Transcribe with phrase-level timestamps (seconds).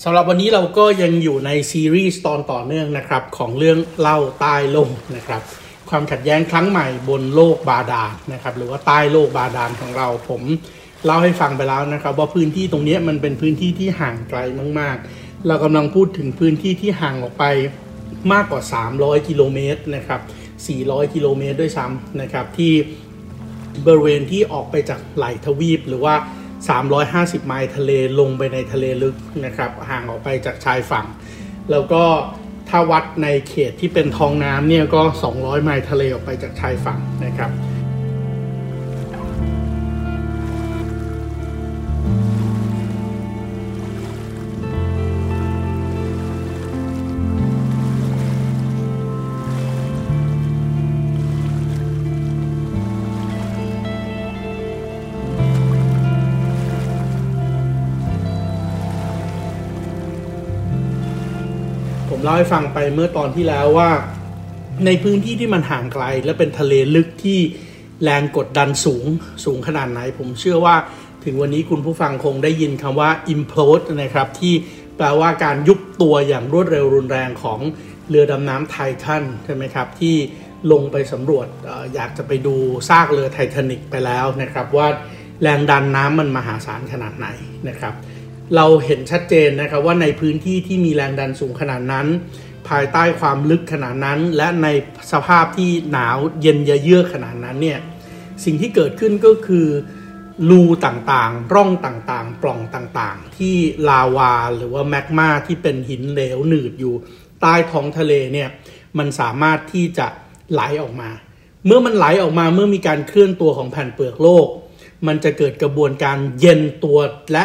[0.00, 5.42] สำหรับวันนี้เราก็ยังอยู่ในซีรีส์ตอนต่อเนื่องนะครับของเรื่องเล่าใต้โลกนะครับ
[5.90, 10.42] ความขัดแย้งครั้งใหม่บนโลกบาดาลนะครับหรือว่าใต้โลกบาดาลของเราผม
[11.04, 14.38] เล่าให้ฟังไปแล้วนะครับ ว่าพื้นที่ตรงนี้มันเป็นพื้นที่ที่ห่างไกล
[14.80, 17.44] มาก ๆ เรากำลังพูดถึงพื้นที่ที่ห่างออกไป
[18.32, 18.62] มากกว่า
[18.94, 20.20] 300 กิโลเมตรนะครับ
[20.66, 22.72] 400 กิโลเมตรด้วยซ้ำนะครับที่
[23.86, 26.14] บริเวณที่ออกไปจากไหลทวีปหรือว่า
[26.70, 31.06] 350 ไมล์ทะเลลงไปในทะเลลึกนะครับ ห่างออกไปจากชายฝั่ง
[31.70, 32.02] แล้วก็
[32.68, 37.50] ถ้าวัดในเขตที่เป็นท้องน้ำเนี่ยก็ 200 ไมล์ทะเลออกไปจากชายฝั่งนะครับ
[62.22, 63.90] เล่าให้ฟังไปเมื่อตอนที่แล้วว่า
[64.86, 67.38] ในพื้นที่ที่มันห่างไกล และเป็นทะเลลึกที่
[68.04, 69.06] แรงกดดันสูง
[69.44, 70.76] สูงขนาดไหน ผมเชื่อว่า
[71.24, 74.54] ถึงวันนี้คุณผู้ฟังคงได้ยินคำว่า implode นะครับ ที่
[74.96, 77.60] แปลว่าการยุบตัวอย่างรวดเร็วรุนแรงของ
[78.08, 80.16] เรือดำน้ำไททันใช่ไหมครับ ที่
[80.72, 82.54] ลงไปสำรวจออยากจะไปดู
[82.88, 84.88] ซากเรือไททานิกไปแล้วนะครับ ว่า
[85.42, 87.28] แรงดันน้ำมันมหาศาลขนาดไหน
[87.68, 87.94] นะครับ
[88.56, 92.06] เราเห็นชัดเจนนะครับว่าในพื้นที่ที่มีแรงดันสูงขนาดนั้น
[92.68, 94.68] ภายใต้ความลึกขนาดนั้น และใน
[95.12, 97.78] สภาพที่หนาวเย็นเยือกขนาดนั้นเนี่ย
[98.44, 99.66] สิ่งที่เกิดขึ้นก็คือ
[100.50, 103.56] รูต่างๆ ร่องต่างๆ ปล่องต่างๆ ที่
[103.88, 106.94] ลาวาหรือว่าแมกมาที่เป็นหินเหลวหนืดอยู่
[107.40, 108.48] ใต้ท้องทะเลเนี่ย
[108.98, 110.06] มันสามารถที่จะ
[110.52, 111.10] ไหลออกมา
[111.66, 114.46] เมื่อมันไหลออกมาเมื่อมีการเคลื่อนตัวของแผ่นเปลือกโลก
[115.06, 116.98] มันจะเกิดกระบวนการเย็นตัว
[117.32, 117.44] และ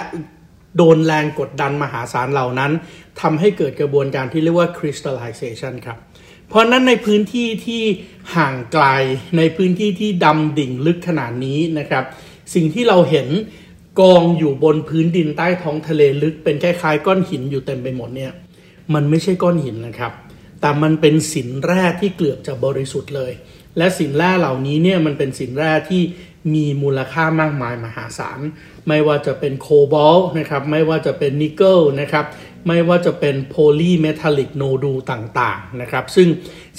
[0.77, 2.71] โดนแรงกดดันมหาศาลเหล่านั้น
[3.21, 5.97] ทำให้เกิดกระบวนการที่เรียกว่า crystallization ครับ
[6.49, 7.83] เพราะนั้นในพื้นที่ที่
[8.35, 8.85] ห่างไกล
[9.37, 12.03] ในพื้นที่ที่ดำดิ่งลึกขนาดนี้นะครับ
[12.53, 13.27] สิ่งที่เราเห็น
[13.99, 18.31] กองอยู่บนพื้นดินใต้ท้องทะเลลึก เป็นคล้ายๆก้อนหินอยู่เต็มไปหมดเนี่ย
[18.93, 20.11] มันไม่ใช่ก้อนหินนะครับ
[20.61, 23.31] แต่มันเป็นสินแร่ที่เกือบจะบริสุทธิ์เลย
[23.77, 26.01] และสินแร่เหล่านี้เนี่ยมันเป็นสินแร่ที่
[26.53, 28.39] มีมูลค่ามากมายมหาศาล
[28.87, 32.25] ไม่ว่าจะเป็นโคบอลต์นะครับ ไม่ว่าจะเป็นนิกเกิลนะครับ
[32.67, 36.27] ไม่ว่าจะเป็น polymetallic nodule ต่างๆนะครับ ซึ่ง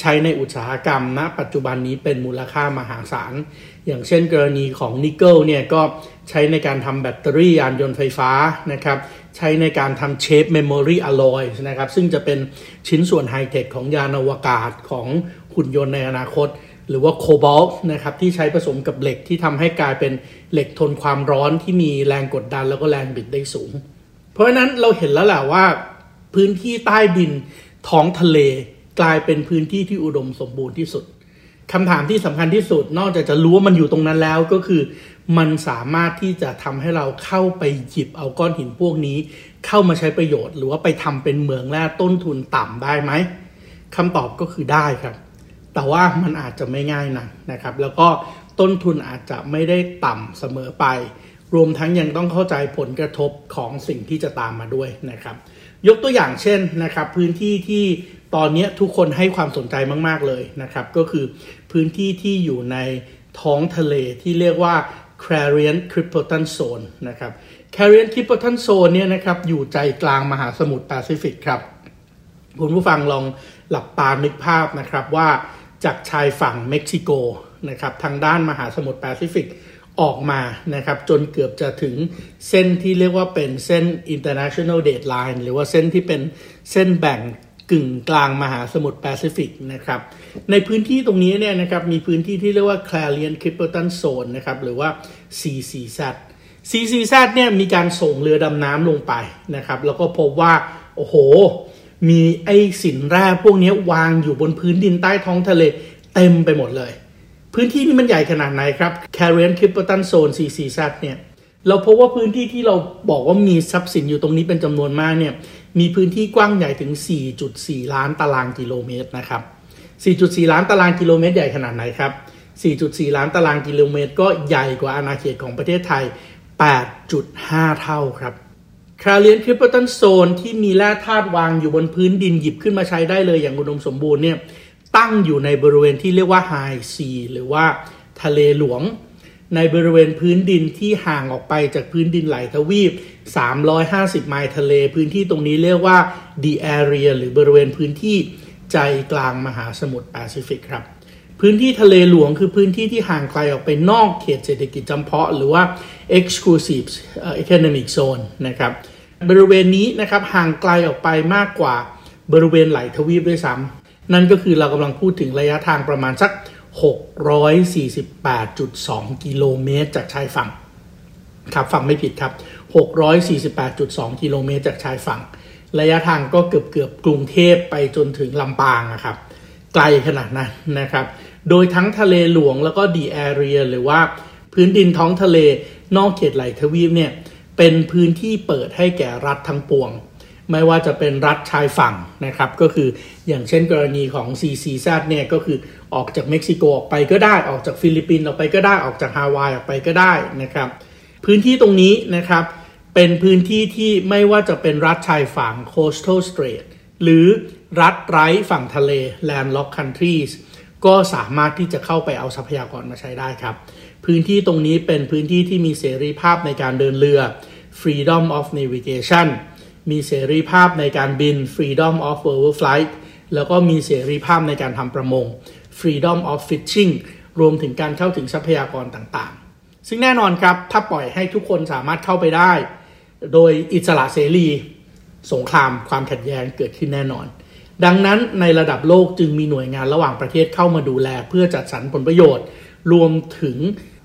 [0.01, 3.33] ใช้ในอุตสาหกรรมณนะปัจจุบันนี้เป็นมูลค่ามหาศาล
[3.87, 5.81] อย่างเช่นกรณีของนิกเกิลเนี่ยก็
[6.31, 8.31] ใช้ในการทำแบตเตอรี่ยานยนต์ไฟฟ้า
[8.73, 8.99] นะครับ
[9.37, 12.39] ใช้ในการทำ shape memory alloy นะครับ ซึ่งจะเป็น
[12.89, 15.07] ชิ้นส่วนไฮเทคของยานอวกาศของ
[15.55, 16.49] หุ่นยนต์ในอนาคต
[16.89, 20.13] หรือว่าโคบอลต์นะครับที่ใช้ผสมกับเหล็กที่ทำให้กลายเป็น
[20.53, 23.71] เหล็กทนความร้อนที่มีแรงกดดันแล้วก็แรงบิดได้สูง
[24.33, 25.65] เพราะฉะนั้นเราเห็นแล้วแหละว่า
[26.35, 27.33] พื้นที่ใต้ดิน
[27.89, 28.39] ท้องทะเล
[29.01, 31.05] กลายเป็นพื้นที่ที่อุดมสมบูรณ์ที่สุด
[31.73, 34.83] คำถามที่สำคัญที่สุด นอกจากจะรู้ว่ามันอยู่ตรงนั้นแล้วก็คือ
[35.39, 39.19] มันสามารถที่จะทำให้เราเข้าไปหยิบเอาก้อนหินพวกนี้
[39.67, 43.13] เข้ามาใช้ประโยชน์ หรือว่าไปทำเป็นเหมืองแร่ต้นทุนต่ำได้ไหม
[43.97, 45.15] คำตอบก็คือได้ครับ
[45.79, 48.09] แต่ว่ามันอาจจะไม่ง่ายนะนะครับ แล้วก็
[48.61, 50.87] ต้นทุนอาจจะไม่ได้ต่ำเสมอไป
[51.55, 55.37] รวมทั้งยังต้องเข้าใจผลกระทบของสิ่งที่จะตามมาด้วยนะครับ
[55.89, 57.85] ยกตัวอย่างเช่นนะครับ พื้นที่ที่
[58.35, 59.75] ตอนนี้ทุกคนให้ความสนใจ
[60.09, 61.25] มาก ๆ เลยนะครับ ก็คือ
[61.73, 62.77] พื้นที่ที่อยู่ใน
[63.41, 64.75] ท้องทะเลที่เรียกว่า
[65.25, 67.33] Clarion Clipperton Zone นะครับ
[67.75, 71.61] Clarion Clipperton Zone เนี่ยนะครับอยู่ใจกลางมหาสมุทรแปซิฟิกครับ
[72.61, 73.25] คุณผู้ฟังลอง
[73.71, 75.29] หลับตานึกภาพนะครับว่า
[75.85, 77.11] จากชายฝั่งเม็กซิโก
[77.71, 79.47] นะครับทางด้านมหาสมุทรแปซิฟิก
[80.01, 80.41] ออกมา
[80.75, 81.95] นะครับจนเกือบจะถึง
[82.49, 83.85] เส้นที่เรียกว่าเป็นเส้น
[84.15, 86.21] international date line หรือว่าเส้นที่เป็น
[86.71, 87.21] เส้นแบ่ง
[87.71, 90.01] กึ่งกลางมหาสมุทรแปซิฟิกนะครับ
[90.51, 94.89] ในพื้นที่ตรงนี้เนี่ยนะครับมีพื้นที่ที่เรียกว่า Clarion Clipperton Zone นะครับหรือว่า
[95.39, 96.01] CCZ
[96.71, 99.13] CCZ เนี่ยมีการส่งเรือดำน้ำลงไป
[99.57, 100.53] นะครับแล้วก็พบว่า
[100.97, 101.15] โอ้โห
[102.09, 102.51] มีไอ
[102.83, 105.63] สินแร่พวกนี้วางอยู่บนพื้นดินใต้ท้องทะเล
[106.15, 106.93] เต็มไปหมดเลย
[107.55, 109.91] พื้นที่นี้มันใหญ่ขนาดไหนครับ c a r r i n c r i p p e r t
[109.95, 111.17] o n Zone CCZ เนี่ย
[111.69, 112.77] เราพบว่าพื้นที่ที่เรา
[113.11, 115.35] บอกว่ามีทรัพย์สินอยู่ตรงนี้เป็นจำนวนมากเนี่ย
[115.79, 116.93] มีพื้นที่กว้างใหญ่ถึง
[117.43, 119.43] 4.4 ล้านตารางกิโลเมตรนะครับ
[119.97, 122.13] 4.4 ล้านตารางกิโลเมตรใหญ่ขนาดไหนครับ
[122.65, 126.05] 4.4 ล้านตารางกิโลเมตร ก็ใหญ่กว่าอาณาเขตของประเทศไทย
[126.79, 128.35] 8.5 เท่าครับ
[129.05, 134.37] Clarion Clipperton Zone ที่มีแร่ธาตุวางอยู่บนพื้นดินหยิบขึ้นมาใช้ได้เลยอย่างอุดมสมบูรณ์เนี่ย
[134.97, 137.65] ตั้งอยู่ในบริเวณที่เรียกว่า high sea หรือว่า
[138.23, 138.83] ทะเลหลวง
[139.55, 142.93] ในบริเวณพื้นดินที่ห่างออกไปจากพื้นดินไหล่ทวีป
[143.61, 145.99] 350 ไมล์ทะเล พื้นที่ตรงนี้เรียกว่า
[146.45, 148.17] the area หรือบริเวณพื้นที่
[148.73, 148.79] ใจ
[149.13, 150.85] กลางมหาสมุทรแปซิฟิกครับ
[151.41, 155.63] พื้นที่ทะเลหลวงคือพื้นที่ที่ห่างไกลออกไปนอกเขตเศรษฐกิจจำเพาะ หรือว่า
[156.19, 156.87] exclusive
[157.43, 158.73] economic zone นะครับ
[159.31, 161.75] บริเวณนี้นะครับห่างไกลออกไปมากกว่า
[162.33, 166.33] บริเวณไหลทวีปด้วยซ้ำนั่นก็คือเรากำลังพูดถึงระยะทางประมาณสัก
[166.83, 170.49] 648.2 กิโลเมตรจากชายฝั่ง
[171.55, 172.33] ครับฟังไม่ผิดครับ
[173.47, 175.21] 648.2 กิโลเมตรจากชายฝั่ง
[175.81, 179.17] ระยะทางก็เกือบเกือบกรุงเทพไปจนถึงลำปางนะครับ
[179.75, 180.51] ไกลขนาดนั้น
[180.81, 181.05] นะครับ
[181.51, 184.01] โดยทั้งทะเลหลวงแล้วก็ The Area หรือว่า
[184.55, 185.39] พื้นดินท้องทะเล
[185.97, 187.11] นอกเขตไหล่ทวีปเนี่ย
[187.57, 189.91] เป็นพื้นที่เปิดให้แก่รัฐทั้งปวง
[190.53, 191.95] ไม่ว่าจะเป็นรัฐชายฝั่ง
[192.27, 192.89] นะครับ ก็คือ
[193.29, 195.59] อย่างเช่นกรณีของ CCZ เนี่ยก็คือ
[195.95, 200.13] ออกจากเม็กซิโกออกไปก็ได้ออกจากฟิลิปปินส์ออกไปก็ได้ออกจากฮาวายออกไปก็ได้
[200.43, 200.69] นะครับ
[201.25, 202.45] พื้นที่ตรงนี้นะครับ
[202.95, 206.65] เป็นพื้นที่ที่ไม่ว่าจะเป็นรัฐชายฝั่ง coastal strait
[207.03, 207.27] หรือ
[207.81, 208.93] รัฐไร้ฝั่งทะเล
[209.29, 210.31] landlocked countries
[210.87, 213.55] ก็สามารถที่จะเข้าไปเอาทรัพยากรมาใช้ได้ครับ
[214.05, 217.21] พื้นที่ตรงนี้เป็นพื้นที่ที่มีเสรีภาพในการเดินเรือ
[217.81, 219.29] freedom of navigation
[219.91, 222.91] มีเสรีภาพในการบิน freedom of over flight
[223.35, 225.27] แล้วก็มีเสรีภาพในการทำประมง
[225.81, 226.93] freedom of fishing
[227.41, 232.53] รวมถึงการเข้าถึงทรัพยากรต่างๆ ซึ่งแน่นอนครับ ถ้าปล่อยให้ทุกคนสามารถเข้าไปได้
[233.35, 234.49] โดยอิสระเสรี
[235.33, 237.27] สงครามความขัดแย้งเกิดขึ้นแน่นอน
[237.85, 242.45] ดังนั้นในระดับโลกจึงมีหน่วยงานระหว่างประเทศเข้ามาดูแล เพื่อจัดสรรผลประโยชน์
[242.93, 243.11] รวม
[243.41, 243.57] ถึง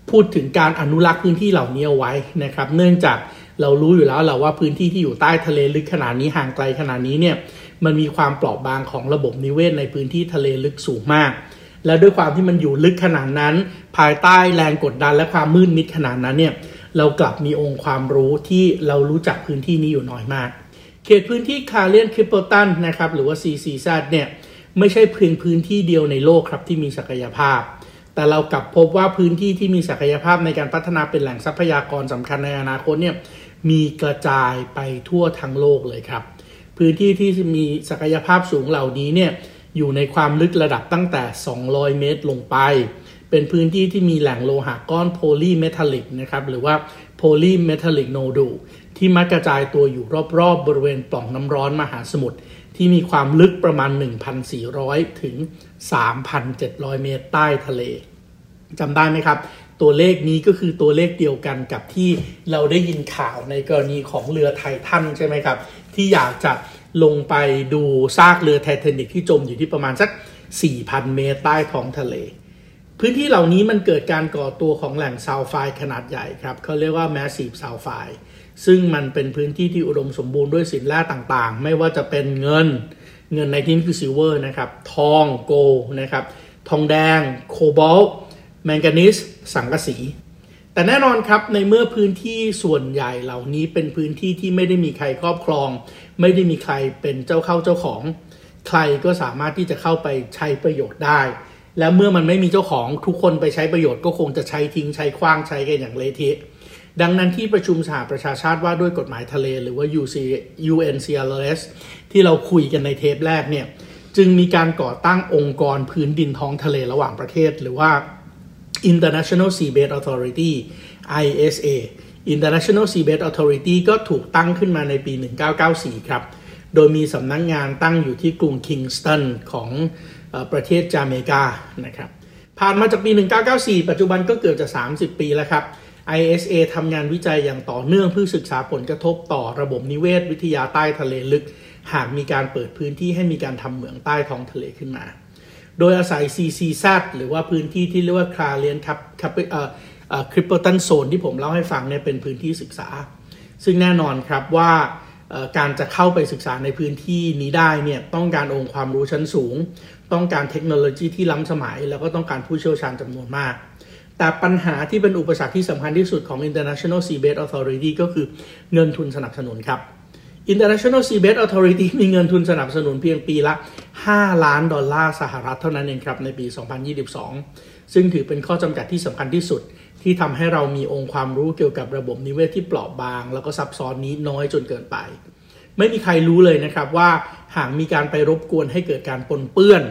[0.09, 2.11] พูดถึงการอนุรักษ์พื้นที่เหล่านี้เอาไว้
[2.43, 3.17] นะครับ เนื่องจาก
[3.61, 7.35] เรารู้อยู่แล้วแหละว่าพื้นที่ที่อยู่ใต้ทะเลลึกขนาดนี้ห่างไกลขนาดนี้เนี่ย
[7.83, 11.31] มันมีความเปราะบางของระบบนิเวศในพื้นที่ทะเลลึกสูงมาก
[11.85, 13.55] และด้วยความที่มันอยู่ลึกขนาดนั้น
[13.97, 16.53] ภายใต้แรงกดดันและความมืดมิดขนาดนั้นเนี่ย
[16.97, 20.49] เรากลับมีองค์ความรู้ที่เรารู้จักพื้นที่นี้อยู่น้อยมาก
[21.05, 24.27] เขตพื้นที่ Clarion Clipperton นะครับหรือว่า CCZ เนี่ย
[24.79, 27.61] ไม่ใช่เพียงพื้นที่เดียวในโลกครับที่มีศักยภาพ
[28.15, 33.15] แต่เรากลับพบว่าพื้นที่ที่มีศักยภาพในการพัฒนาเป็นแหล่งทรัพยากรสำคัญในอนาคตเนี่ย
[33.69, 34.79] มีกระจายไป
[35.09, 36.23] ทั่วทั้งโลกเลยครับ
[36.77, 39.31] พื้นที่ที่มีศักยภาพสูงเหล่านี้เนี่ย
[39.77, 41.23] อยู่ในความลึกระดับตั้งแต่
[41.63, 42.57] 200 เมตรลงไป
[43.29, 46.75] เป็นพื้นที่ที่มีแหล่งโลหะก้อนโพลีเมทัลลิกนะครับหรือว่า
[47.17, 48.47] โพลีเมทัลลิกโนดู
[48.97, 50.05] ที่มักกระจายตัวอยู่
[50.39, 52.37] รอบๆบริเวณปล่องน้ำร้อนมหาสมุทร
[52.75, 53.91] ที่มีความลึกประมาณ
[54.55, 55.35] 1,400 ถึง
[56.19, 57.81] 3,700 เมตรใต้ทะเล
[58.79, 59.37] จำได้ไหมครับ
[59.81, 62.09] ตัวเลขนี้ก็คือตัวเลขเดียวกันกับที่
[62.51, 65.57] เราได้ยินข่าวในกรณีของเรือไททันใช่ไหมครับ
[65.95, 66.53] ที่อยากจะ
[67.03, 67.35] ลงไป
[67.73, 67.83] ดู
[68.17, 70.09] ซากเรือไททานิกที่จมอยู่ที่ประมาณสัก
[70.63, 72.15] 4,000 เมตรใต้ท้องทะเล
[72.99, 77.87] พื้นที่เหล่านี้มันเกิดการก่อตัวของแหล่ง sulfide ขนาดใหญ่ครับเขาเรียกว่า massive sulfide
[78.65, 82.67] ซึ่งมันเป็นพื้นที่ที่อุดมสมบูรณ์ด้วยสินแร่ต่างๆ ไม่ว่าจะเป็นเงิน
[83.33, 86.23] เงินในที่นี้คือ silver นะครับ ทอง goldนะครับ
[86.69, 88.11] ทองแดง โคบอลต์
[88.65, 89.15] แมงกานีส
[89.53, 89.97] สังกะสี
[90.73, 95.69] แต่แน่นอนครับในเมื่อพื้นที่ส่วนใหญ่เหล่านี้เป็นพื้นที่ที่ไม่ได้มีใครครอบครอง
[96.21, 98.01] ไม่ได้มีใครเป็นเจ้าเข้าเจ้าของ
[98.67, 101.21] ใครก็สามารถที่จะเข้าไปใช้ประโยชน์ได้
[101.79, 106.37] และเมื่อมันไม่มีเจ้าของทุกคนไปใช้ประโยชน์ก็คงจะใช้ทิ้งใช้คว้างใช้กันอย่างเละเทะ
[107.01, 110.15] ดังนั้นที่ประชุมสหประชาชาติว่าด้วยกฎหมายทะเล หรือว่า UC
[110.73, 111.59] UNCLOS
[112.11, 113.65] ที่เราคุยกันในเทปแรกเนี่ย
[114.17, 117.91] จึงมีการก่อตั้งองค์กรพื้นดินท้องทะเลระหว่างประเทศ หรือว่า
[118.91, 120.51] International Seabed Authority
[121.23, 121.69] ISA
[122.33, 125.13] International Seabed Authority ก็ถูกตั้งขึ้นมาในปี
[125.61, 126.23] 1994 ครับ
[126.75, 129.69] โดยมีสำนักงานตั้งอยู่ที่กรุงคิงสตันของ
[130.51, 131.43] ประเทศจาเมกา
[131.85, 132.09] นะครับ
[132.59, 133.11] ผ่านมาจากปี
[133.49, 135.63] 1994 ปัจจุบันก็เกือบจะ 30 ปีแล้วครับ
[136.17, 141.43] ISA ทำงานวิจัยอย่างต่อเนื่องเพื่อศึกษาผลกระทบต่อระบบนิเวศวิทยาใต้ทะเลลึก
[141.93, 145.05] หากมีการเปิดพื้นที่ให้มีการทำเหมืองใต้ท้องทะเลขึ้นมา
[145.79, 152.87] โดยอาศัย CCZ หรือว่าพื้นที่ที่เรียกว่า Clarion คับคับเอ่อ Clipperton Zone ที่ผมเล่าให้ฟังเนี่ยเป็นพื้นที่ศึกษา
[153.63, 154.71] ซึ่งแน่นอนครับว่า
[155.57, 159.55] การจะเข้าไปศึกษาในพื้นที่นี้ได้เนี่ยต้องการองค์ความรู้ชั้นสูง
[160.13, 163.53] ต้องการเทคโนโลยีที่ล้ำสมัย แล้วก็ต้องการผู้เชี่ยวชาญจำนวนมาก
[164.17, 168.25] แต่ปัญหาที่เป็นอุปสรรคที่สำคัญที่สุดของ International Seabed Authority ก็คือ
[168.73, 169.79] เงินทุนสนับสนุนครับ
[170.53, 173.53] International Seabed Authority มีเงินทุนสนับสนุนเพียงปีละ
[173.99, 176.45] 5 ล้านดอลลาร์สหรัฐเท่านั้นเองครับในปี
[177.19, 179.61] 2022 ซึ่งถือเป็นข้อจำกัดที่สำคัญที่สุด
[180.03, 184.97] ที่ทำให้เรามีองค์ความรู้เกี่ยวกับระบบนิเวศที่เปราะบาง แล้วก็ซับซ้อนนี้น้อยจนเกินไป
[185.77, 187.09] ไม่มีใครรู้เลยนะครับว่า
[187.55, 189.83] หากมีการไปรบกวนให้เกิดการปนเปื้อน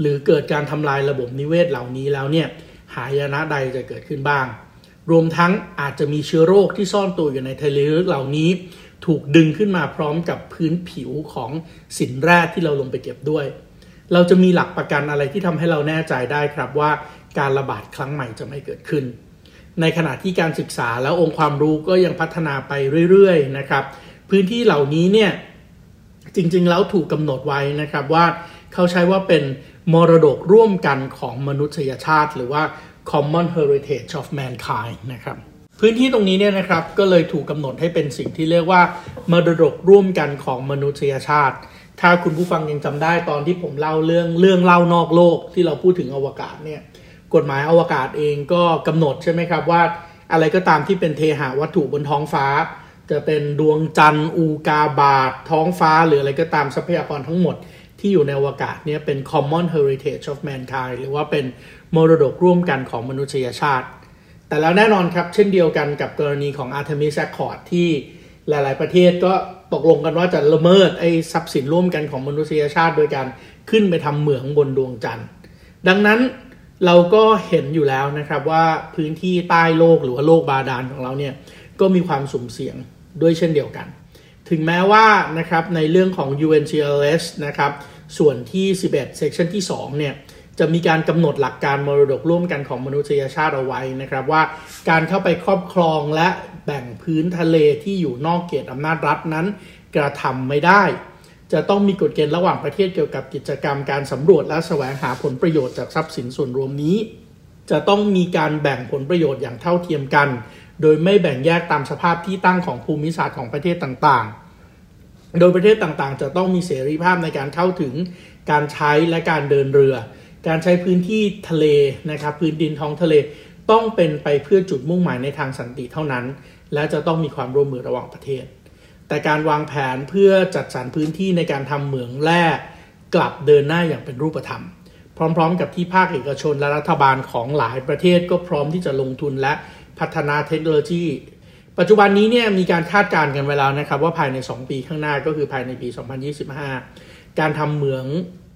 [0.00, 2.46] หรือเกิดการทำลายระบบนิเวศเหล่านี้แล้วเนี่ย
[2.94, 4.46] หายนะใดจะเกิดขึ้นบ้าง
[5.10, 8.50] รวมทั้งอาจจะมีเชื้อโรคที่ซ่อนตัวอยู่ในทะเลลึกเหล่านี้
[9.06, 11.50] ถูกดึงขึ้นมาพร้อมกับพื้นผิวของ
[11.98, 13.46] สินแร่ที่เราลงไปเก็บด้วย
[14.12, 16.90] เราจะมีหลักประกันอะไรที่ทำให้เราแน่ใจได้ครับว่า
[17.38, 19.04] การระบาดครั้งใหม่จะไม่เกิดขึ้น
[19.80, 22.72] ในขณะที่การศึกษาและองค์ความรู้ก็ยังพัฒนาไป
[23.10, 23.84] เรื่อยๆนะครับ
[24.30, 25.30] พื้นที่เหล่านี้เนี่ย
[26.36, 28.24] จริงๆแล้วถูกกำหนดไว้นะครับว่า
[28.74, 29.42] เขาใช้ว่าเป็น
[29.94, 32.62] มรดกร่วมกันของมนุษยชาติ หรือว่า
[33.10, 35.36] common heritage of mankind นะครับ
[35.80, 38.82] พื้นที่ตรงนี้เนี่ยนะครับก็เลยถูกกำหนดให้เป็นสิ่งที่เรียกว่า
[39.32, 41.56] มรดกร่วมกันของมนุษยชาติ
[42.00, 46.80] ถ้าคุณผู้ฟังยังจำได้ตอนที่ผมเล่าเรื่องเรื่องเล่านอกโลกที่เราพูดถึงอวกาศเนี่ย
[47.34, 49.82] กฎหมายอวกาศเองก็กำหนดใช่ไหมครับว่า
[50.32, 52.46] อะไรก็ตามที่เป็นเทหะวัตถุบนท้องฟ้า
[53.10, 57.56] จะเป็นดวงจันทร์อูกาบาตท้องฟ้าหรืออะไรก็ตามทรัพยากรทั้งหมด
[58.00, 61.44] ที่อยู่ในอวกาศเนี่ยเป็น common heritage of mankind หรือว่าเป็น
[61.94, 63.86] มรดกร่วมกันของมนุษยชาติ
[64.48, 67.88] แต่แล้วแน่นอนครับ เช่นเดียวกันกับกรณีของ Artemis Accord ที่
[68.48, 69.32] หลาย ๆ ประเทศก็
[69.72, 73.26] ตกลงกันว่าจะละเมิดไอ้ทรัพย์สินร่วมกันของมนุษยชาติ โดยการ
[73.70, 75.26] ขึ้นไปทำเหมืองบนดวงจันทร์
[75.88, 76.20] ดังนั้น
[76.86, 78.64] เราก็เห็นอยู่แล้วนะครับว่า
[78.94, 81.34] พื้นที่ใต้โลกหรือว่าโลกบาดาลของเราเนี่ย
[81.80, 82.76] ก็มีความสุ่มเสี่ยง
[83.22, 83.86] ด้วยเช่นเดียวกัน
[84.50, 85.06] ถึงแม้ว่า
[85.38, 87.72] นะครับในเรื่องของ UNCLS นะครับ
[88.18, 90.14] ส่วนที่ 11 section ที่ 2 เนี่ย
[90.58, 94.42] จะมีการกำหนดหลักการมรดกร่วมกันของมนุษยชาติเอาไว้นะครับว่า
[94.90, 96.28] การเข้าไปครอบครองและ
[96.64, 99.46] แบ่งพื้นทะเลที่อยู่นอกเขตอำนาจรัฐนั้น
[99.96, 100.82] กระทำไม่ได้
[101.52, 106.96] จะต้องมีกฎเกณฑ์ระหว่างประเทศเกี่ยวกับกิจกรรมการสำรวจและแสวงหาผลประโยชน์จากทรัพย์สินส่วนรวมนี้
[107.70, 110.28] จะต้องมีการแบ่งผลประโยชน์อย่างเท่าเทียมกัน
[110.82, 117.94] โดยไม่แบ่งแยกตามสภาพที่ตั้งของภูมิศาสตร์ของประเทศต่างๆ โดยประเทศต่างๆ จะต้องมีเสรีภาพในการเข้าถึง
[118.50, 119.96] การใช้และการเดินเรือ
[120.48, 121.66] การใช้พื้นที่ทะเล
[122.10, 123.14] นะครับพื้นดินท้องทะเล
[123.70, 126.24] ต้องเป็นไปเพื่อจุดมุ่งหมายในทางสันติเท่านั้น
[126.74, 128.44] และจะต้องมีความร่วมมือระหว่างประเทศ
[129.08, 132.44] แต่การวางแผนเพื่อจัดสรรพื้นที่ในการทำเหมืองแร่
[133.14, 134.62] กลับเดินหน้าอย่างเป็นรูปธรรม
[135.36, 139.52] พร้อม ๆ กับที่ภาคเอกชนและรัฐบาลของหลายประเทศก็พร้อมที่จะลงทุนและ
[140.00, 141.04] พัฒนาเทคโนโลยี
[141.78, 145.88] ปัจจุบันนี้เนี่ยมีการคาดการณ์กันไว้แล้วนะครับ ว่าภายใน 2 ปีข้างหน้าก็คือภายในปี
[146.64, 148.04] 2025 การทำเหมือง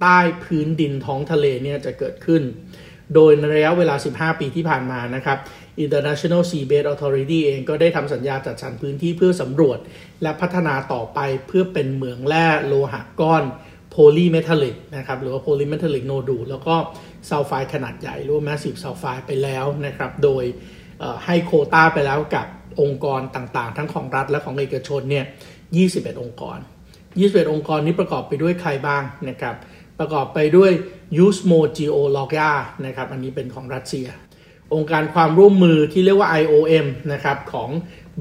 [0.01, 2.43] ใต้พื้นดินท้องทะเลเนี่ยจะเกิดขึ้น
[3.15, 5.39] โดยในระยะเวลา 15 ปีที่ผ่านมานะครับ
[5.85, 9.79] International Seabed Authority เองก็ได้ทำสัญญาจัดสรรพื้นที่เพื่อสำรวจ
[10.23, 13.45] และพัฒนาต่อไปเพื่อเป็นเหมืองแร่โลหะก้อน
[13.91, 16.75] โพลีเมทัลลิกนะครับหรือว่าโพลีเมทัลลิกโนดูแล้วก็
[17.29, 20.45] ซัลไฟด์ขนาดใหญ่หรือว่า massive sulfide ไปแล้วนะครับ โดย
[21.25, 22.47] ให้โควตาไปแล้วกับ
[22.83, 25.25] องค์กรต่างๆ ทั้งของรัฐและของเอกชนเนี่ย
[25.73, 26.59] 21 องค์กร
[27.05, 29.55] 21 องค์กรนี้ประกอบไปด้วยใครบ้างนะครับ
[29.99, 30.71] ประกอบไปด้วย
[31.25, 32.51] Yuzhmorgeologiya
[32.87, 34.09] นะครับ อันนี้เป็นของรัสเซีย
[34.75, 37.71] องค์การความร่วมมือที่เรียกว่า IOM นะครับ ของ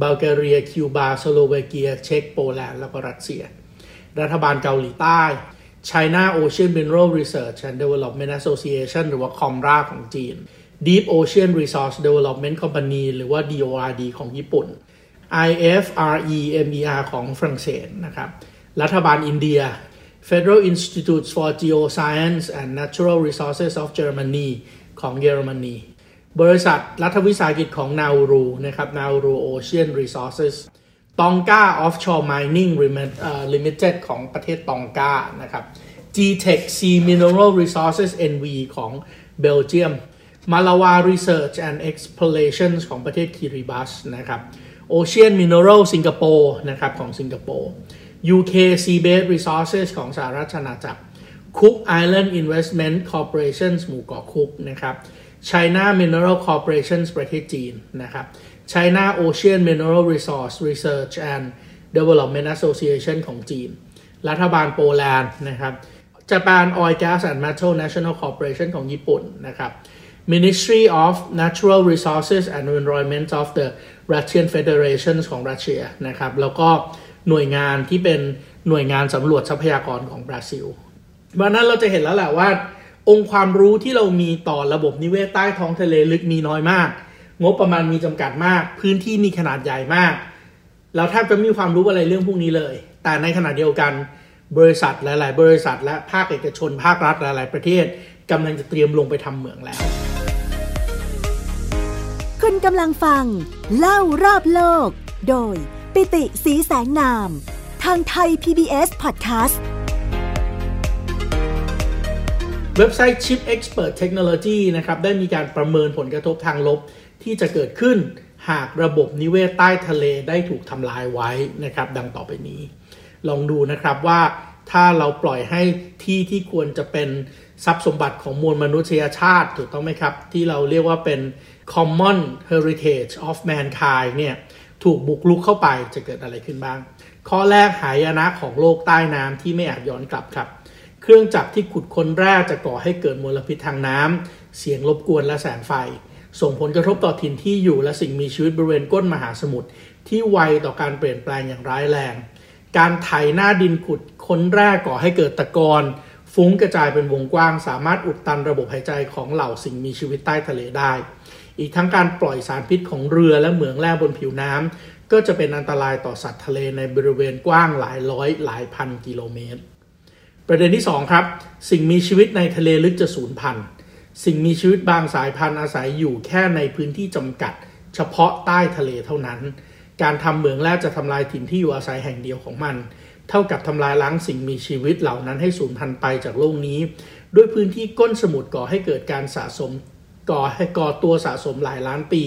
[0.01, 3.43] บัลแกเรีย คิวบา สโลวาเกีย เช็กโปแลนด์ แล้วก็รัสเซีย
[4.19, 5.23] รัฐบาลเกาหลีใต้
[5.89, 10.35] China Ocean Mineral Research and Development Association หรือว่า COMRA ของจีน
[10.87, 14.67] Deep Ocean Resource Development Company หรือว่า DORD ของญี่ปุ่น
[15.47, 18.29] IFREMER ของฝรั่งเศสนะครับ
[18.81, 19.61] รัฐบาลอินเดีย
[20.29, 24.49] Federal Institute for Geoscience and Natural Resources of Germany
[25.01, 25.75] ของเยอรมนี
[26.41, 30.55] บริษัทรัฐวิสาหกิจของนาอูรูนะครับนาอูรู Ocean Resources
[31.19, 32.71] ตองกา Offshore Mining
[33.53, 35.63] Limited ของประเทศตองกานะครับ
[36.15, 38.45] G-Tech Sea Mineral Resources NV
[38.75, 38.91] ของ
[39.41, 39.93] เบลเยียม
[40.47, 44.41] Malawa Research and Explorations ของประเทศคิริบัสนะครับ
[44.93, 47.71] Ocean Mineral Singapore นะครับของสิงคโปร์
[48.35, 51.01] UK Seabed Resources ของสหรัฐอาณาจักร
[51.57, 54.95] Cook Island Investment Corporation หมู่เกาะคุกนะครับ
[55.49, 58.25] China Mineral Corporation ประเทศจีนนะครับ
[58.73, 61.43] China Ocean Mineral Resource Research and
[61.97, 63.69] Development Association ของจีน
[64.27, 65.73] รัฐบาลโปแลนด์นะครับ
[66.31, 69.71] Japan Oil Gas and Metal National Corporation ของญี่ปุ่นนะครับ
[70.27, 73.73] Ministry of Natural Resources and Environment of the
[74.07, 76.69] Russian Federation ของรัสเซียนะครับ แล้วก็
[77.29, 78.19] หน่วยงานที่เป็น
[78.69, 80.65] หน่วยงานสำรวจทรัพยากรของบราซิล
[81.39, 82.49] วันนั้นเราจะเห็นแล้วแหละว่า
[83.09, 86.89] องค์ความรู้ที่เรามีต่อระบบนิเวศใต้ท้องทะเลลึกมีน้อยมาก
[87.43, 90.13] งบประมาณมีจำกัดมาก พื้นที่มีขนาดใหญ่มาก
[90.95, 93.93] เราแทบจะไม่มีความรู้อะไรเรื่องพวกนี้เลย แต่ในขณะเดียวกัน
[94.57, 97.85] บริษัทหลาย ๆ บริษัทและภาคเอกชนภาครัฐหลาย ๆ ประเทศ
[98.31, 99.79] กำลังจะเตรียมลงไปทำเหมืองแล้ว
[102.45, 103.25] คุณกำลังฟัง
[103.77, 104.89] เล่ารอบโลก
[105.29, 105.55] โดย
[105.93, 107.29] ปิติสีแสงนาม
[107.83, 109.57] ทางไทย PBS Podcast
[112.77, 116.79] เว็บไซต์ Chip Expert Technology นะครับ ได้มีการประเมินผลกระทบทางลบ
[117.23, 117.97] ที่จะเกิดขึ้น
[118.49, 121.29] หากระบบนิเวศใต้ทะเลได้ถูกทำลายไว้
[121.65, 122.61] นะครับ ดังต่อไปนี้
[123.27, 124.19] ลองดูนะครับว่า
[124.71, 125.61] ถ้าเราปล่อยให้
[126.03, 127.09] ที่ที่ควรจะเป็น
[127.65, 131.19] ทรัพย์สมบัติของมวลมนุษยชาติถูกต้องไหมครับ ที่เราเรียกว่าเป็น
[131.73, 134.35] common heritage of mankind เนี่ย
[134.83, 136.79] ถูกบุกลุกเข้าไปจะเกิดอะไรขึ้นบ้าง
[137.29, 140.47] ข้อแรกหายนะของโลกใต้น้ำที่ไม่อาจย้อนกลับครับ
[141.01, 145.73] เครื่องจักรที่ขุดค้นแร่จะก่อให้เกิดมลพิษทางน้ำเสียงรบกวนและแสงไฟ
[146.41, 149.69] ส่งผลกระทบต่อถิ่นที่อยู่และสิ่งมีชีวิตบริเวณก้นมหาสมุทร
[150.07, 152.13] ที่ไวต่อการเปลี่ยนแปลงอย่างร้ายแรง
[152.77, 155.83] การไถหน้าดินขุดค้นแร่ก่อให้เกิดตะกอน
[156.33, 160.91] ฟุ้งกระจายเป็นวงกว้าง สามารถอุดตันระบบหายใจของเหล่าสิ่งมีชีวิตใต้ทะเลได้
[161.59, 169.61] อีกทั้งการปล่อยสารพิษของเรือและเหมืองแร่บนผิวน้ำก็จะเป็นอันตรายต่อสัตว์ทะเลในบริเวณกว้างหลายร้อยหลายพันกิโลเมตร
[170.47, 171.25] ประเด็นที่ 2 ครับ
[171.69, 173.65] สิ่งมีชีวิตในทะเลลึกจะสูญพันธุ์
[174.25, 177.53] สิ่งมีชีวิตบางสายพันธุ์อาศัยอยู่แค่ในพื้นที่จำกัด
[177.95, 179.39] เฉพาะใต้ทะเลเท่านั้น
[180.03, 182.75] การทำเหมืองแร่จะทำลายถิ่นที่อยู่อาศัยแห่งเดียวของมัน
[183.29, 186.79] เท่ากับทำลายล้างสิ่งมีชีวิตเหล่านั้นให้สูญพันธุ์ไปจากโลกนี้
[187.35, 189.71] ด้วยพื้นที่ก้นสมุทรก่อให้เกิดการสะสม
[190.31, 192.23] ก่อให้ก่อตัวสะสมหลายล้านปี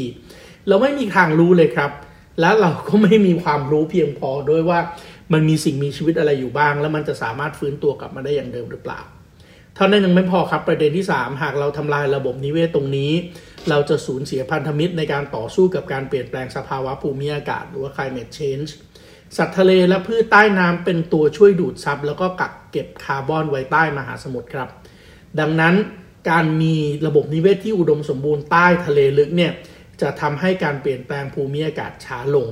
[0.69, 1.91] เราไม่มีทางรู้เลยครับ
[2.41, 4.79] และเราก็ไม่มีความรู้เพียงพอด้วยว่า
[5.33, 9.01] มันมีสิ่งมีชีวิตอะไรอยู่บ้าง แล้วมันจะสามารถฟื้นตัวกลับมาได้อย่างเดิมหรือเปล่า
[9.77, 13.13] เท่านั้นยังไม่พอครับประเด็นที่ 3 หากเราทำลายระบบนิเวศตรงนี้
[13.69, 18.71] เราจะสูญเสียพันธมิตรในการต่อสู้กับการเปลี่ยนแปลงสภาวะภูมิอากาศ หรือว่า climate change
[19.37, 24.69] สัตว์ทะเลและพืชใต้น้ำเป็นตัวช่วยดูดซับแล้วก็กักเก็บคาร์บอนไว้ใต้มหาสมุทรครับ
[25.41, 25.75] ดังนั้น
[26.31, 26.75] การมี
[27.07, 29.53] ระบบนิเวศที่อุดมสมบูรณ์ใต้ทะเลลึกเนี่ย
[30.03, 32.47] จะทำให้การเปลี่ยนแปลงภูมิอากาศช้าลง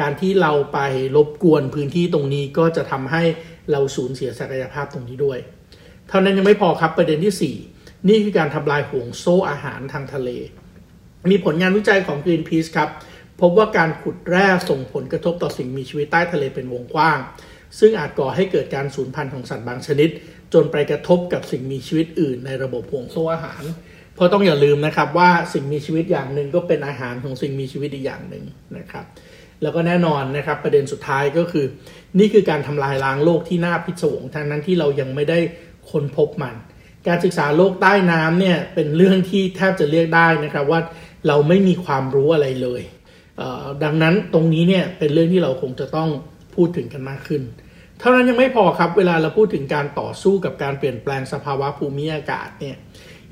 [0.00, 0.78] การที่เราไป
[1.16, 3.22] รบกวนพื้นที่ตรงนี้ก็จะทำให้
[3.72, 5.38] เราสูญเสียศักยภาพตรงนี้ด้วย
[6.16, 10.30] ท่านั้นยังไม่พอครับประเด็นที่ 4 นี่คือการทำลายห่วงโซ่อาหารทางทะเล
[11.30, 12.88] มีผลงานวิจัยของ Greenpeace ครับ
[13.40, 17.18] พบว่าการขุดแร่ส่งผลกระทบต่อสิ่งมีชีวิตใต้ทะเลเป็นวงกว้าง
[17.78, 20.08] ซึ่งอาจก่อให้เกิดการสูญพันธุ์ของสัตว์บางชนิด
[20.54, 23.62] จนไปกระทบกับสิ่งมีชีวิตอื่นในระบบห่วงโซ่อาหาร
[24.14, 28.44] เพราะต้องอย่าลืมนะครับว่าสิ่งมีชีวิตอย่างหนึ่งก็เป็นอาหารของสิ่งมีชีวิตอีกอย่างหนึ่ง
[28.78, 29.04] นะครับ
[29.62, 31.66] แล้วก็แน่นอนนะครับประเด็นสุดท้ายก็คือ
[32.18, 35.38] นี่คือการทำลายล้างโลกที่น่าพิศวงทั้งนั้นที่เรายังไม่ได้
[35.90, 36.54] ค้นพบมัน
[37.08, 40.80] การศึกษาโลกใต้น้ำเนี่ยเป็นเรื่องที่แทบจะเรียกได้นะครับว่า
[41.26, 42.82] เราไม่มีความรู้อะไรเลย
[43.84, 46.08] ดังนั้นตรงนี้เนี่ยเป็นเรื่องที่เราคงจะต้อง
[46.54, 47.42] พูดถึงกันมากขึ้น
[47.98, 52.76] เท่านั้นยังไม่พอครับเวลาเราพูดถึงการต่อสู้กับการเปลี่ยนแปลงสภาวะภูมิอากาศเนี่ย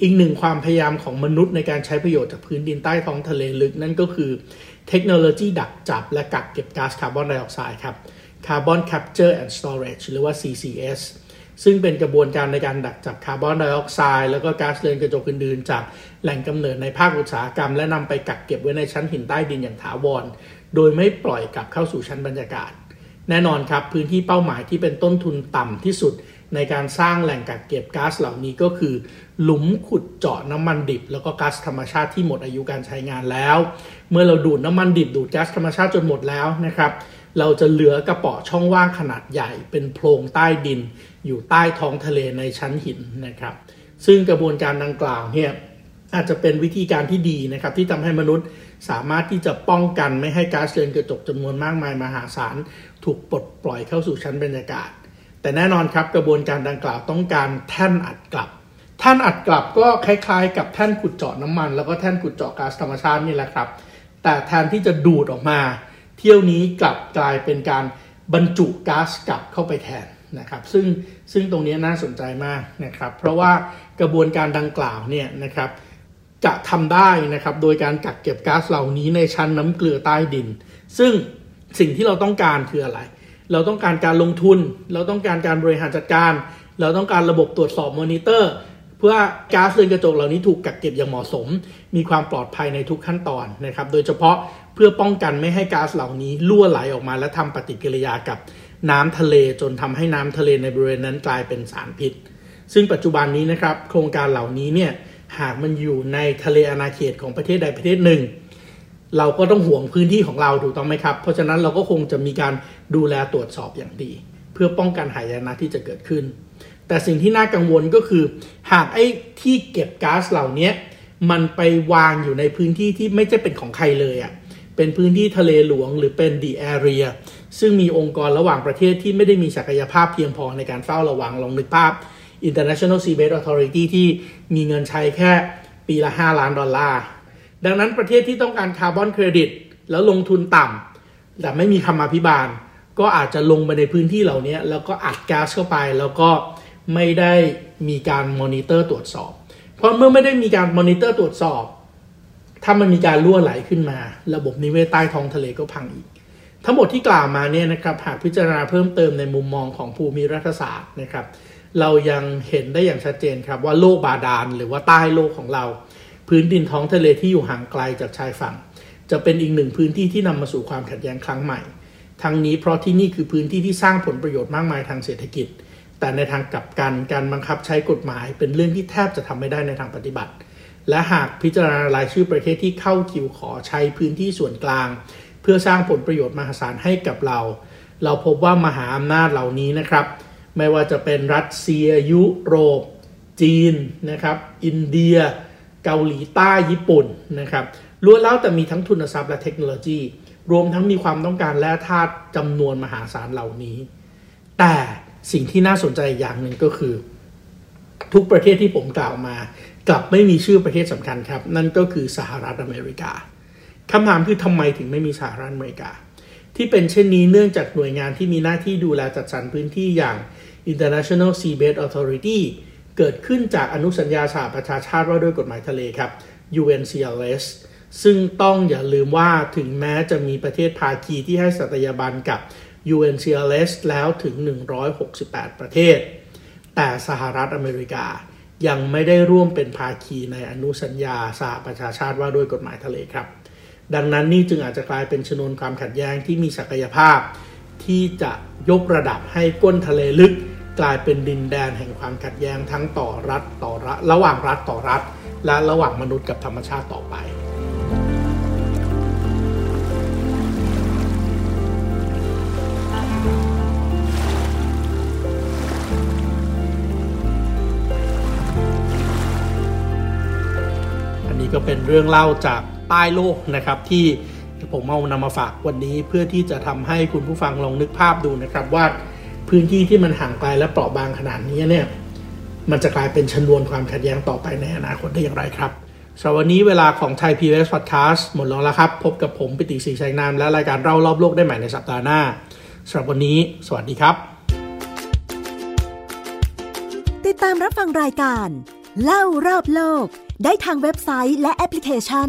[0.03, 4.31] อีกหนึ่งความพยายามของมนุษย์ในการใช้ประโยชน์จากพื้นดินใต้ท้องทะเลลึกนั่นก็คือ
[4.89, 7.95] เทคโนโลยีดักจับและกักเก็บก๊าซคาร์บอนไดออกไซด์ครับ
[8.47, 11.01] Carbon Capture and Storage หรือว่า CCS
[11.65, 15.83] ซึ่งเป็นกระบวนการในการดักจับคาร์บอนไดออกไซด์แล้วก็ก๊าซเรือนกระจกอื่นๆ จาก
[16.23, 20.25] แหล่งกำเนิดในภาคอุตสาหกรรม และนำไปกักเก็บไว้ในชั้นหินใต้ดินอย่างถาวร
[20.75, 22.73] โดยไม่ปล่อยกลับเข้าสู่ชั้นบรรยากาศ
[23.31, 26.15] แน่นอนครับพื้นที่เป้าหมายที่เป็นต้นทุนต่ำที่สุด
[26.55, 28.95] ในการสร้างแหล่งกักเก็บก๊าซเหล่านี้ก็คือ
[29.43, 33.57] หลุมขุดเจาะน้ำมันดิบ แล้วก็ก๊าซธรรมชาติที่หมดอายุการใช้งานแล้ว
[34.11, 36.93] เมื่อเราดูดน้ำมันดิบดูดก๊าซธรรมชาติจนหมดแล้วนะครับ
[37.39, 40.81] เราจะเหลือกระป๋อช่องว่างขนาดใหญ่เป็นโพรงใต้ดิน
[41.27, 43.55] อยู่ใต้ท้องทะเลในชั้นหินนะครับ
[44.07, 45.51] ซึ่งกระบวนการดังกล่าวเนี่ย
[46.15, 48.47] อาจจะเป็นวิธีการที่ดีนะครับที่ทำให้มนุษย์
[48.91, 52.57] สามารถที่จะป้องกันไม่ให้ก๊าซเรือนกระจกจำนวนมากมายมหาศาล
[53.05, 54.91] ถูกปลดปล่อยเข้าสู่ชั้นบรรยากาศ
[55.43, 58.51] แต่แน่นอนครับกระบวนการดังกล่าวต้องการแท่นอัดกลับ
[58.99, 63.69] แท่นอัดกลับก็คล้ายๆ กับแท่นขุดเจาะน้ำมัน แล้วก็แท่นขุดเจาะก๊าซธรรมชาตินี่แหละครับ
[64.23, 65.61] แต่แทนที่จะดูดออกมา
[66.19, 67.85] เที่ยวนี้กลับกลายเป็นการ
[68.35, 70.07] บรรจุก๊าซกลับเข้าไปแทน
[70.39, 70.87] นะครับซึ่ง
[71.33, 73.53] ซึ่งตรงนี้น่าสนใจมากนะครับเพราะว่า
[74.01, 75.71] กระบวนการดังกล่าวเนี่ยนะครับ
[76.45, 80.49] จะทำได้นะครับโดยการกักเก็บก๊าซเหล่านี้ในชั้นน้ำเกลือใต้ดิน
[80.99, 81.13] ซึ่ง
[81.79, 83.01] สิ่งที่เราต้องการคืออะไร
[83.53, 84.59] เราต้องการการลงทุน
[84.93, 86.33] เราต้องการการบริหารจัดการ
[86.81, 88.53] เราต้องการระบบตรวจสอบมอนิเตอร์
[88.99, 89.15] เพื่อ
[89.55, 91.47] ก๊าซเรือนกระจกเหล่านี้ถูกกักเก็บอย่างเหมาะสม
[91.97, 94.37] มีความปลอดภัยในทุกขั้นตอนนะครับโดยเฉพาะ
[94.75, 98.39] เพื่อป้องกันไม่ให้ก๊าซเหล่านี้รั่วไหลออกมาและทำปฏิกิริยากับ
[98.91, 102.13] น้ำทะเลจนทำให้น้ำทะเลในบริเวณนั้นกลายเป็นสารพิษ
[102.73, 104.93] ซึ่งปัจจุบันนี้นะครับ โครงการเหล่านี้เนี่ย
[105.39, 108.21] หากมันอยู่ในทะเลอาณาเขตของประเทศใดประเทศหนึ่ง
[109.19, 112.55] เราก็ต้องห่วงพื้นที่ของเราถูกต้องไหมครับ เพราะฉะนั้นเราก็คงจะมีการ
[112.97, 114.13] ดูแลตรวจสอบอย่างดี
[114.55, 116.25] เพื่อป้องกันหายนะที่จะเกิดขึ้น
[116.89, 118.25] แต่สิ่งที่น่ากังวลก็คือ
[118.73, 119.05] หากไอ้
[119.43, 120.71] ที่เก็บก๊าซเหล่านี้
[121.31, 121.61] มันไป
[121.93, 124.33] วางอยู่ในพื้นที่ที่ไม่ใช่เป็นของใครเลยอะ่ะ
[124.77, 127.07] เป็นพื้นที่ทะเลหลวงหรือเป็น the area
[127.61, 131.93] ซึ่งมีองค์กรระหว่างประเทศที่ไม่ได้มีศักยภาพเพียงพอในการเฝ้าระวังลองนึกภาพ
[132.49, 134.07] International Seabed Authority ที่
[134.55, 135.33] มีเงินใช้แค่
[135.89, 137.01] ปีละ 5 ล้านดอลลาร์
[137.65, 139.49] ดังนั้นประเทศที่ต้องการคาร์บอนเครดิต
[139.91, 142.49] แล้วลงทุนต่ำแต่ไม่มีคำอภิบาล
[142.99, 146.31] ก็อาจจะลงไปในพื้นที่เหล่านี้ แล้วก็อัดก๊าซเข้าไปแล้วก็
[146.95, 147.35] ไม่ได้
[147.89, 149.33] มีการมอนิเตอร์ตรวจสอบ
[149.77, 151.65] เพราะเมื่อไม่ได้มีการมอนิเตอร์ตรวจสอบ
[152.65, 153.99] ถ้ามันมีการรั่วไหลขึ้นมา
[154.35, 156.07] ระบบนิเวศใต้ท้องทะเลก็พังอีก
[156.65, 161.27] ทั้งหมดที่กล่าวมาเนี่ยนะครับหากพิจารณาเพิ่มเติมในมุมมองของภูมิรัฐศาสตร์นะครับ
[161.81, 165.65] เรายังเห็นได้อย่างชัดเจนครับว่าโลกบาดาลหรือว่าใต้โลกของเรา
[166.29, 168.55] พื้นดินท้องทะเลที่อยู่ห่างไกลจากชายฝั่ง
[169.11, 171.61] จะเป็นอีกหนึ่งพื้นที่ที่นำมาสู่ความขัดแย้งครั้งใหม่
[172.23, 175.49] ทั้งนี้เพราะที่นี่คือพื้นที่ที่สร้างผลประโยชน์มากมายทางเศรษฐกิจ
[175.99, 180.33] แต่ในทางกลับกันการบังคับใช้กฎหมาย เป็นเรื่องที่แทบจะทำไม่ได้ในทางปฏิบัติ
[180.89, 184.89] และหากพิจารณารายชื่อประเทศที่เข้าคิวขอใช้พื้นที่ส่วนกลาง
[185.43, 187.39] เพื่อสร้างผลประโยชน์มหาศาลให้กับเรา
[188.05, 190.05] เราพบว่ามหาอำนาจเหล่านี้นะครับ
[190.57, 192.83] ไม่ว่าจะเป็นรัสเซียยุโรป
[193.41, 193.75] จีน
[194.11, 195.17] นะครับ อินเดีย
[195.85, 197.07] เกาหลีใต้ญี่ปุ่น
[197.41, 197.65] นะครับ
[198.05, 199.99] ล้วนแล้วแต่มีทั้งทุนทรัพย์และเทคโนโลยี
[200.51, 203.77] รวมทั้งมีความต้องการและธาตุจำนวนมหาศาลเหล่านี้
[204.59, 204.75] แต่
[205.33, 206.95] สิ่งที่น่าสนใจอย่างหนึ่งก็คือ
[208.13, 209.37] ทุกประเทศที่ผมกล่าวมา
[209.89, 213.13] กลับไม่มีชื่อประเทศสำคัญครับ นั่นก็คือสหรัฐอเมริกา
[213.91, 215.91] คำถามคือทำไมถึงไม่มีสหรัฐอเมริกา
[216.57, 220.17] ที่เป็นเช่นนี้เนื่องจากหน่วยงานที่มีหน้าที่ดูแลจัดสรรพื้นที่อย่าง
[220.73, 222.41] International Seabed Authority
[222.99, 226.11] เกิดขึ้นจากอนุสัญญาสหประชาชาติว่าด้วยกฎหมายทะเลครับ
[226.63, 227.45] UNCLS
[228.03, 232.41] ซึ่งต้องอย่าลืมว่าถึงแม้จะมีประเทศภาคีที่ให้สัตยาบันกับ
[232.95, 234.35] UNCLS แล้วถึง
[234.99, 235.99] 168 ประเทศ
[236.77, 238.07] แต่สหรัฐอเมริกา
[238.67, 243.27] ยังไม่ได้ร่วมเป็นภาคีในอนุสัญญาสหประชาชาติว่าด้วยกฎหมายทะเลครับ
[243.95, 247.19] ดังนั้นนี่จึงอาจจะกลายเป็นชนวนความขัดแย้งที่มีศักยภาพ
[247.85, 248.33] ที่จะ
[248.71, 250.33] ยกระดับให้ก้นทะเลลึก
[250.81, 255.03] กลายเป็นดินแดนแห่งความขัดแย้งทั้งต่อรัฐต่อรัฐระหว่างรัฐต่อรัฐ
[255.47, 257.17] และระหว่างมนุษย์กับธรรมชาติต่อไป
[271.29, 274.05] อันนี้ก็เป็นเรื่องเล่าจาก ใต้โลกนะครับที่
[274.73, 278.85] ผมเอานำมาฝากวันนี้เพื่อที่จะทำให้คุณผู้ฟังลองนึกภาพดูนะครับว่า
[279.49, 281.87] พื้นที่ที่มันห่างไกลและเปราะบางขนาดนี้เนี่ย
[282.71, 285.71] มันจะกลายเป็นชนวนความขัดแย้งต่อไปในอนาคตได้อย่างไรครับ
[286.21, 292.21] สำหรับวันนี้เวลาของไทย PBS Podcast หมดลงแล้วครับ พบกับผมปิติศรีชัยนามและรายการเล่ารอบโลกได้ใหม่ในสัปดาห์หน้า
[292.89, 294.15] สำหรับวันนี้ สวัสดีครับ
[297.27, 298.49] ติดตามรับฟังรายการ
[299.05, 300.05] เล่ารอบโลก
[300.45, 302.29] ได้ทางเว็บไซต์และแอปพลิเคชัน